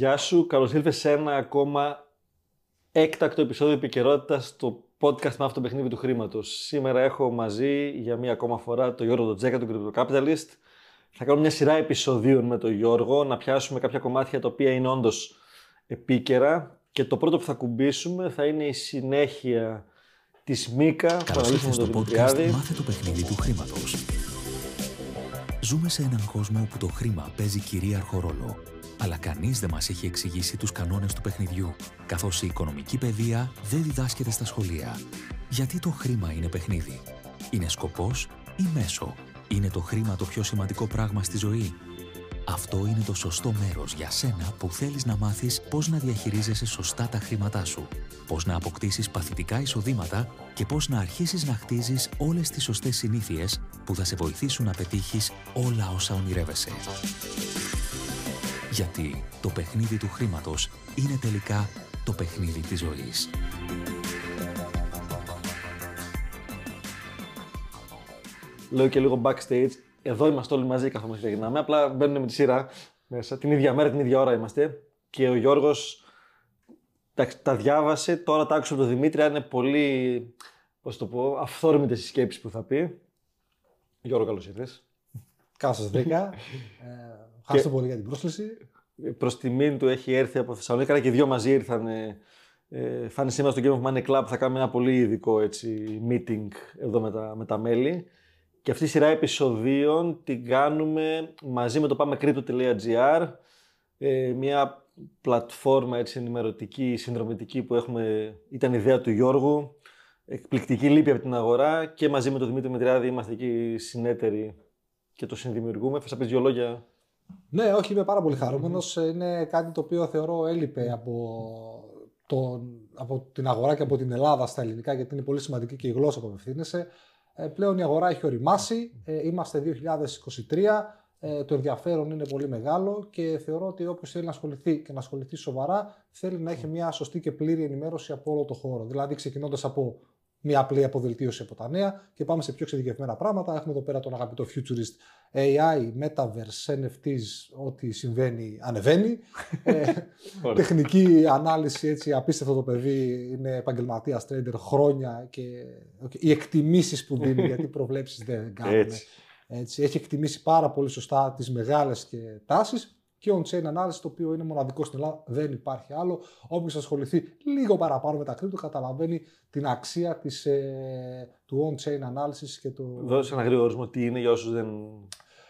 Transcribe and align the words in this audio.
Γεια 0.00 0.16
σου, 0.16 0.46
καλώς 0.46 0.72
ήρθες 0.72 0.96
σε 0.96 1.10
ένα 1.10 1.36
ακόμα 1.36 2.06
έκτακτο 2.92 3.42
επεισόδιο 3.42 3.74
επικαιρότητας 3.74 4.46
στο 4.46 4.84
podcast 5.00 5.36
με 5.36 5.44
αυτό 5.44 5.52
το 5.52 5.60
παιχνίδι 5.60 5.88
του 5.88 5.96
χρήματος. 5.96 6.48
Σήμερα 6.48 7.00
έχω 7.00 7.30
μαζί 7.30 7.90
για 7.90 8.16
μία 8.16 8.32
ακόμα 8.32 8.58
φορά 8.58 8.94
τον 8.94 9.06
Γιώργο 9.06 9.34
Τζέκα, 9.34 9.58
τον 9.58 9.92
Crypto 9.94 10.00
Capitalist. 10.00 10.46
Θα 11.10 11.24
κάνουμε 11.24 11.40
μια 11.40 11.50
σειρά 11.50 11.72
επεισοδίων 11.72 12.44
με 12.44 12.58
τον 12.58 12.72
Γιώργο, 12.72 13.24
να 13.24 13.36
πιάσουμε 13.36 13.80
κάποια 13.80 13.98
κομμάτια 13.98 14.40
τα 14.40 14.48
οποία 14.48 14.70
είναι 14.70 14.88
όντως 14.88 15.34
επίκαιρα. 15.86 16.80
Και 16.92 17.04
το 17.04 17.16
πρώτο 17.16 17.38
που 17.38 17.44
θα 17.44 17.52
κουμπίσουμε 17.52 18.28
θα 18.28 18.46
είναι 18.46 18.64
η 18.64 18.72
συνέχεια 18.72 19.84
της 20.44 20.68
Μίκα 20.68 21.16
που 21.16 21.38
αναλύσουμε 21.38 21.76
τον 21.76 21.92
Δημητριάδη. 21.92 22.50
Μάθε 22.50 22.74
το 22.74 22.82
παιχνίδι 22.82 23.24
του 23.24 23.34
χρήματος. 23.34 23.94
Ζούμε 25.60 25.88
σε 25.88 26.02
έναν 26.02 26.30
κόσμο 26.32 26.60
όπου 26.60 26.78
το 26.78 26.86
χρήμα 26.86 27.30
παίζει 27.36 27.60
κυρίαρχο 27.60 28.20
ρόλο 28.20 28.56
αλλά 29.02 29.16
κανείς 29.16 29.60
δεν 29.60 29.70
μας 29.72 29.88
έχει 29.88 30.06
εξηγήσει 30.06 30.56
τους 30.56 30.72
κανόνες 30.72 31.12
του 31.12 31.20
παιχνιδιού, 31.20 31.74
καθώς 32.06 32.42
η 32.42 32.46
οικονομική 32.46 32.98
παιδεία 32.98 33.52
δεν 33.70 33.82
διδάσκεται 33.82 34.30
στα 34.30 34.44
σχολεία. 34.44 35.00
Γιατί 35.48 35.78
το 35.78 35.90
χρήμα 35.90 36.32
είναι 36.32 36.48
παιχνίδι; 36.48 37.00
Είναι 37.50 37.68
σκοπός 37.68 38.28
ή 38.56 38.64
μέσο; 38.74 39.14
Είναι 39.48 39.70
το 39.70 39.80
χρήμα 39.80 40.16
το 40.16 40.24
πιο 40.24 40.42
σημαντικό 40.42 40.86
πράγμα 40.86 41.22
στη 41.22 41.38
ζωή; 41.38 41.74
Αυτό 42.46 42.76
είναι 42.86 43.02
το 43.06 43.14
σωστό 43.14 43.52
μέρος 43.52 43.92
για 43.92 44.10
σένα 44.10 44.52
που 44.58 44.72
θέλεις 44.72 45.04
να 45.04 45.16
μάθεις 45.16 45.60
πώς 45.70 45.88
να 45.88 45.98
διαχειρίζεσαι 45.98 46.66
σωστά 46.66 47.08
τα 47.08 47.18
χρήματά 47.18 47.64
σου, 47.64 47.88
πώς 48.26 48.46
να 48.46 48.54
αποκτήσεις 48.54 49.10
παθητικά 49.10 49.60
εισοδήματα 49.60 50.28
και 50.54 50.66
πώς 50.66 50.88
να 50.88 50.98
αρχίσεις 50.98 51.44
να 51.44 51.54
χτίζεις 51.54 52.08
όλες 52.16 52.50
τις 52.50 52.62
σωστές 52.62 52.96
συνήθειες 52.96 53.60
που 53.84 53.94
θα 53.94 54.04
σε 54.04 54.16
βοηθήσουν 54.16 54.64
να 54.64 54.72
πετύχεις 54.72 55.32
όλα 55.54 55.90
όσα 55.94 56.14
ονειρεύεσαι. 56.14 56.70
Γιατί 58.70 59.24
το 59.42 59.48
παιχνίδι 59.48 59.96
του 59.96 60.08
χρήματος 60.08 60.70
είναι 60.94 61.18
τελικά 61.20 61.68
το 62.04 62.12
παιχνίδι 62.12 62.60
της 62.60 62.78
ζωής. 62.78 63.30
Λέω 68.70 68.88
και 68.88 69.00
λίγο 69.00 69.20
backstage. 69.24 69.70
Εδώ 70.02 70.26
είμαστε 70.26 70.54
όλοι 70.54 70.64
μαζί 70.64 70.90
καθώς 70.90 71.16
ξεκινάμε. 71.16 71.58
Απλά 71.58 71.88
μπαίνουν 71.88 72.20
με 72.20 72.26
τη 72.26 72.32
σειρά 72.32 72.68
μέσα. 73.06 73.38
Την 73.38 73.50
ίδια 73.50 73.74
μέρα, 73.74 73.90
την 73.90 74.00
ίδια 74.00 74.20
ώρα 74.20 74.34
είμαστε. 74.34 74.82
Και 75.10 75.28
ο 75.28 75.34
Γιώργος 75.34 76.04
τα, 77.14 77.28
τα 77.42 77.56
διάβασε. 77.56 78.16
Τώρα 78.16 78.46
τα 78.46 78.54
άκουσα 78.54 78.74
από 78.74 78.82
τον 78.82 78.90
Δημήτρη. 78.90 79.24
Είναι 79.24 79.40
πολύ, 79.40 80.34
πώς 80.82 80.96
το 80.96 81.06
πω, 81.06 81.36
αυθόρμητες 81.36 82.00
οι 82.04 82.06
σκέψεις 82.06 82.42
που 82.42 82.50
θα 82.50 82.62
πει. 82.62 83.00
Γιώργο, 84.00 84.26
καλώς 84.26 84.46
ήρθες. 84.46 84.84
Καλώς 85.58 85.76
σας 85.76 85.90
βρήκα. 85.90 86.30
Ευχαριστώ 87.54 87.70
πολύ 87.70 87.86
για 87.86 87.96
την 87.96 88.04
πρόσκληση. 88.04 88.42
Προς 89.18 89.38
τιμήν 89.38 89.78
του 89.78 89.88
έχει 89.88 90.12
έρθει 90.12 90.38
από 90.38 90.54
Θεσσαλονίκη, 90.54 90.92
αλλά 90.92 91.00
και 91.00 91.10
δύο 91.10 91.26
μαζί 91.26 91.50
ήρθαν. 91.50 91.86
Ε, 92.68 93.08
θα 93.08 93.22
είναι 93.22 93.30
σήμερα 93.30 93.54
στο 93.54 93.62
Game 93.64 93.82
of 93.82 93.88
Money 93.88 94.06
Club, 94.06 94.24
θα 94.26 94.36
κάνουμε 94.36 94.58
ένα 94.58 94.70
πολύ 94.70 94.96
ειδικό 94.96 95.40
έτσι, 95.40 96.00
meeting 96.08 96.48
εδώ 96.78 97.00
με 97.00 97.10
τα, 97.10 97.34
με 97.36 97.44
τα 97.44 97.58
μέλη. 97.58 98.06
Και 98.62 98.70
αυτή 98.70 98.84
η 98.84 98.86
σειρά 98.86 99.06
επεισοδίων 99.06 100.20
την 100.24 100.44
κάνουμε 100.44 101.34
μαζί 101.42 101.80
με 101.80 101.86
το 101.86 101.96
πάμεκρύπτο.gr, 101.96 103.28
ε, 103.98 104.32
μια 104.36 104.86
πλατφόρμα 105.20 105.98
έτσι, 105.98 106.18
ενημερωτική, 106.18 106.96
συνδρομητική 106.96 107.62
που 107.62 107.74
έχουμε, 107.74 108.34
ήταν 108.50 108.74
ιδέα 108.74 109.00
του 109.00 109.10
Γιώργου, 109.10 109.76
εκπληκτική 110.26 110.88
λύπη 110.88 111.10
από 111.10 111.20
την 111.20 111.34
αγορά 111.34 111.86
και 111.86 112.08
μαζί 112.08 112.30
με 112.30 112.38
τον 112.38 112.48
Δημήτρη 112.48 112.70
Μετριάδη 112.70 113.06
είμαστε 113.06 113.32
εκεί 113.32 113.74
συνέτεροι 113.78 114.54
και 115.12 115.26
το 115.26 115.36
συνδημιουργούμε. 115.36 116.00
Θα 116.00 116.08
σας 116.08 116.18
πει 116.18 116.24
δύο 116.24 116.40
λόγια 116.40 116.86
ναι, 117.50 117.72
όχι, 117.72 117.92
είμαι 117.92 118.04
πάρα 118.04 118.22
πολύ 118.22 118.36
χαρούμενος. 118.36 118.96
Είναι 118.96 119.44
κάτι 119.44 119.72
το 119.72 119.80
οποίο 119.80 120.06
θεωρώ 120.06 120.46
έλειπε 120.46 120.92
από, 120.92 121.14
τον, 122.26 122.80
από 122.94 123.28
την 123.32 123.46
αγορά 123.46 123.74
και 123.74 123.82
από 123.82 123.96
την 123.96 124.12
Ελλάδα 124.12 124.46
στα 124.46 124.62
ελληνικά, 124.62 124.92
γιατί 124.92 125.14
είναι 125.14 125.24
πολύ 125.24 125.40
σημαντική 125.40 125.76
και 125.76 125.88
η 125.88 125.90
γλώσσα 125.92 126.20
που 126.20 126.26
απευθύνεσαι. 126.26 126.86
Ε, 127.34 127.46
πλέον 127.46 127.78
η 127.78 127.82
αγορά 127.82 128.08
έχει 128.08 128.26
οριμάσει. 128.26 129.02
Ε, 129.04 129.26
είμαστε 129.26 129.62
2023. 130.50 130.58
Ε, 131.22 131.44
το 131.44 131.54
ενδιαφέρον 131.54 132.10
είναι 132.10 132.26
πολύ 132.26 132.48
μεγάλο 132.48 133.08
και 133.10 133.40
θεωρώ 133.44 133.66
ότι 133.66 133.86
όποιος 133.86 134.10
θέλει 134.10 134.24
να 134.24 134.30
ασχοληθεί 134.30 134.82
και 134.82 134.92
να 134.92 134.98
ασχοληθεί 134.98 135.36
σοβαρά 135.36 135.94
θέλει 136.10 136.38
να 136.38 136.50
έχει 136.50 136.66
μια 136.66 136.90
σωστή 136.90 137.20
και 137.20 137.32
πλήρη 137.32 137.64
ενημέρωση 137.64 138.12
από 138.12 138.32
όλο 138.32 138.44
το 138.44 138.54
χώρο. 138.54 138.84
Δηλαδή, 138.84 139.14
ξεκινώντας 139.14 139.64
από 139.64 140.00
μια 140.40 140.60
απλή 140.60 140.84
αποδελτίωση 140.84 141.42
από 141.42 141.54
τα 141.54 141.68
νέα 141.68 142.10
και 142.14 142.24
πάμε 142.24 142.42
σε 142.42 142.52
πιο 142.52 142.64
εξειδικευμένα 142.64 143.16
πράγματα. 143.16 143.54
Έχουμε 143.54 143.72
εδώ 143.72 143.82
πέρα 143.82 144.00
τον 144.00 144.14
αγαπητό 144.14 144.44
Futurist 144.44 144.94
AI, 145.34 145.92
Metaverse, 146.00 146.74
NFTs, 146.74 147.56
ό,τι 147.64 147.92
συμβαίνει 147.92 148.58
ανεβαίνει. 148.60 149.18
ε, 149.62 149.92
τεχνική 150.54 151.24
ανάλυση, 151.28 151.88
έτσι, 151.88 152.12
απίστευτο 152.12 152.54
το 152.54 152.62
παιδί, 152.62 153.28
είναι 153.32 153.56
επαγγελματίας 153.56 154.26
trader 154.28 154.54
χρόνια 154.54 155.26
και 155.30 155.42
okay, 156.04 156.18
οι 156.18 156.30
εκτιμήσεις 156.30 157.06
που 157.06 157.18
δίνει, 157.18 157.46
γιατί 157.46 157.66
προβλέψεις 157.78 158.24
δεν 158.24 158.54
κάνουν. 158.54 158.86
Έτσι. 159.48 159.82
Έχει 159.82 159.96
εκτιμήσει 159.96 160.42
πάρα 160.42 160.70
πολύ 160.70 160.88
σωστά 160.88 161.34
τις 161.36 161.50
μεγάλες 161.50 162.06
και 162.06 162.18
τάσεις 162.46 162.99
και 163.20 163.32
on-chain 163.34 163.64
ανάλυση, 163.64 164.02
το 164.02 164.08
οποίο 164.08 164.34
είναι 164.34 164.44
μοναδικό 164.44 164.84
στην 164.84 164.98
Ελλάδα, 164.98 165.22
δεν 165.26 165.52
υπάρχει 165.52 165.92
άλλο. 165.92 166.20
Όποιος 166.48 166.76
ασχοληθεί 166.76 167.22
λίγο 167.44 167.76
παραπάνω 167.76 168.18
με 168.18 168.24
τα 168.24 168.34
κρύπτο, 168.34 168.56
καταλαβαίνει 168.56 169.20
την 169.50 169.66
αξία 169.66 170.18
της, 170.18 170.46
ε, 170.46 171.28
του 171.46 171.74
on-chain 171.74 172.00
ανάλυση 172.00 172.60
και 172.60 172.70
το. 172.70 172.82
Δώσε 173.02 173.34
ένα 173.34 173.42
γρήγορο 173.42 173.64
ορισμό 173.64 173.88
τι 173.88 174.04
είναι 174.04 174.20
για 174.20 174.30
όσους 174.30 174.52
δεν. 174.52 174.66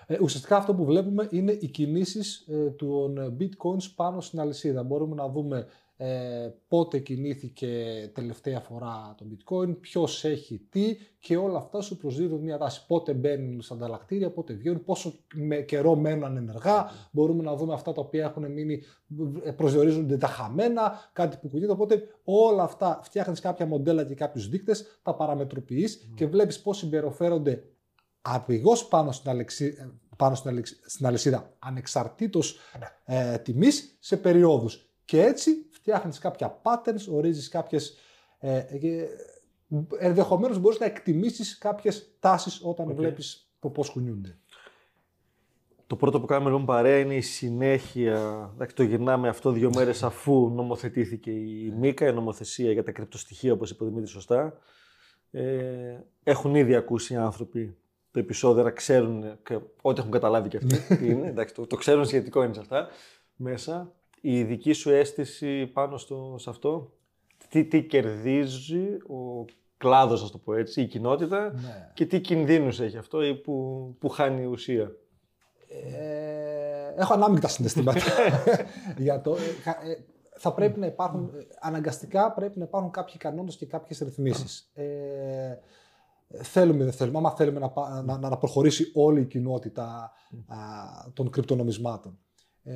Ε, 0.06 0.18
ουσιαστικά 0.20 0.56
αυτό 0.56 0.74
που 0.74 0.84
βλέπουμε 0.84 1.28
είναι 1.30 1.52
οι 1.52 1.66
κινήσεις 1.66 2.46
ε, 2.48 2.70
των 2.70 3.36
bitcoins 3.40 3.92
πάνω 3.96 4.20
στην 4.20 4.40
αλυσίδα. 4.40 4.82
Μπορούμε 4.82 5.14
να 5.14 5.28
δούμε 5.28 5.66
ε, 6.02 6.54
πότε 6.68 6.98
κινήθηκε 6.98 8.10
τελευταία 8.14 8.60
φορά 8.60 9.14
το 9.18 9.24
bitcoin, 9.30 9.80
ποιος 9.80 10.24
έχει 10.24 10.66
τι 10.70 10.96
και 11.18 11.36
όλα 11.36 11.58
αυτά 11.58 11.80
σου 11.80 11.96
προσδίδουν 11.96 12.40
μια 12.40 12.58
τάση. 12.58 12.86
Πότε 12.86 13.12
μπαίνουν 13.14 13.62
στα 13.62 13.74
ανταλλακτήρια, 13.74 14.30
πότε 14.30 14.52
βγαίνουν, 14.52 14.84
πόσο 14.84 15.14
με 15.34 15.56
καιρό 15.56 15.96
μένουν 15.96 16.36
ενεργά. 16.36 16.90
Μπορούμε 17.10 17.42
να 17.42 17.56
δούμε 17.56 17.74
αυτά 17.74 17.92
τα 17.92 18.00
οποία 18.00 18.24
έχουν 18.24 18.52
μείνει, 18.52 18.82
ε, 19.44 19.50
προσδιορίζονται 19.50 20.16
τα 20.16 20.26
χαμένα, 20.26 21.10
κάτι 21.12 21.36
που 21.36 21.48
κουνείται. 21.48 21.72
Οπότε 21.72 22.02
όλα 22.24 22.62
αυτά 22.62 23.00
φτιάχνεις 23.02 23.40
κάποια 23.40 23.66
μοντέλα 23.66 24.04
και 24.04 24.14
κάποιους 24.14 24.48
δείκτες, 24.48 25.00
τα 25.02 25.14
παραμετροποιείς 25.14 26.10
και 26.14 26.26
βλέπεις 26.26 26.60
πώς 26.60 26.76
συμπεριφέρονται 26.76 27.64
απηγώ 28.22 28.72
πάνω 28.88 29.12
στην, 29.12 29.30
αλεξι... 29.30 29.74
πάνω 30.16 30.34
στην 30.86 31.06
αλυσίδα 31.06 31.56
ανεξαρτήτως 31.58 32.58
ε, 33.04 33.38
τιμής 33.38 33.96
σε 34.00 34.16
περιόδους. 34.16 34.84
Και 35.10 35.22
έτσι 35.22 35.66
φτιάχνεις 35.70 36.18
κάποια 36.18 36.60
patterns, 36.62 37.12
ορίζεις 37.12 37.48
κάποιες. 37.48 37.96
Ε, 38.38 38.62
Ενδεχομένως 39.98 40.58
μπορείς 40.58 40.78
να 40.78 40.86
εκτιμήσεις 40.86 41.58
κάποιες 41.58 42.16
τάσεις 42.18 42.60
όταν 42.64 42.90
okay. 42.90 42.94
βλέπεις 42.94 43.50
το 43.58 43.68
πώς 43.68 43.90
κουνιούνται. 43.90 44.38
Το 45.86 45.96
πρώτο 45.96 46.20
που 46.20 46.26
κάνουμε 46.26 46.50
λοιπόν 46.50 46.66
παρέα 46.66 46.98
είναι 46.98 47.14
η 47.14 47.20
συνέχεια. 47.20 48.50
Εντάξει, 48.54 48.76
το 48.76 48.82
γυρνάμε 48.82 49.28
αυτό 49.28 49.50
δύο 49.50 49.70
μέρες 49.74 50.02
αφού 50.02 50.50
νομοθετήθηκε 50.54 51.30
η 51.30 51.74
ΜΙΚΑ, 51.76 52.06
η 52.06 52.12
νομοθεσία 52.12 52.72
για 52.72 52.82
τα 52.82 52.92
κρυπτοστοιχεία, 52.92 53.52
όπως 53.52 53.70
είπε 53.70 53.84
ο 53.84 53.86
Δημήτρης 53.86 54.10
σωστά. 54.10 54.58
Ε, 55.30 55.98
έχουν 56.22 56.54
ήδη 56.54 56.74
ακούσει 56.74 57.12
οι 57.12 57.16
άνθρωποι 57.16 57.76
το 58.10 58.18
επεισόδιο, 58.18 58.60
αλλά 58.60 58.70
ξέρουν 58.70 59.38
και 59.42 59.58
ό,τι 59.82 60.00
έχουν 60.00 60.12
καταλάβει 60.12 60.48
και 60.48 60.56
αυτοί 60.56 60.76
τι 60.96 61.08
είναι. 61.08 61.28
Εντάξει, 61.28 61.54
το, 61.54 61.66
το 61.66 61.76
ξέρουν 61.76 62.04
σχετικό 62.04 62.42
είναι 62.42 62.54
σε 62.54 62.60
αυτά 62.60 62.88
μέσα 63.36 63.94
η 64.20 64.42
δική 64.42 64.72
σου 64.72 64.90
αίσθηση 64.90 65.66
πάνω 65.66 65.96
στο, 65.96 66.34
σε 66.38 66.50
αυτό, 66.50 66.92
τι, 67.48 67.64
τι 67.64 67.82
κερδίζει 67.82 68.86
ο 69.08 69.44
κλάδος, 69.76 70.22
ας 70.22 70.30
το 70.30 70.38
πω 70.38 70.54
έτσι, 70.54 70.80
η 70.80 70.86
κοινότητα 70.86 71.52
ναι. 71.52 71.90
και 71.94 72.06
τι 72.06 72.20
κινδύνους 72.20 72.80
έχει 72.80 72.96
αυτό 72.96 73.22
ή 73.22 73.34
που, 73.34 73.96
που 73.98 74.08
χάνει 74.08 74.42
η 74.42 74.46
ουσία; 74.46 74.92
Ε, 75.68 77.00
έχω 77.00 77.14
ανάμεικτα 77.14 77.48
συναισθήματα. 77.48 78.00
για 78.98 79.20
το, 79.20 79.36
ε, 79.36 79.90
ε, 79.90 80.04
θα 80.36 80.54
πρέπει 80.54 80.80
να 80.80 80.86
υπάρχουν, 80.86 81.30
αναγκαστικά 81.60 82.32
πρέπει 82.32 82.58
να 82.58 82.64
υπάρχουν 82.64 82.90
κάποιοι 82.90 83.16
κανόνες 83.16 83.56
και 83.56 83.66
κάποιες 83.66 83.98
ρυθμίσεις. 83.98 84.70
Ε, 84.74 85.58
θέλουμε 86.42 86.84
δεν 86.84 86.92
θέλουμε, 86.92 87.18
άμα 87.18 87.30
θέλουμε 87.30 87.58
να, 87.58 88.02
να, 88.02 88.28
να 88.28 88.36
προχωρήσει 88.36 88.90
όλη 88.94 89.20
η 89.20 89.26
κοινότητα 89.26 90.12
α, 90.46 90.56
των 91.12 91.30
κρυπτονομισμάτων. 91.30 92.18
Ε, 92.62 92.74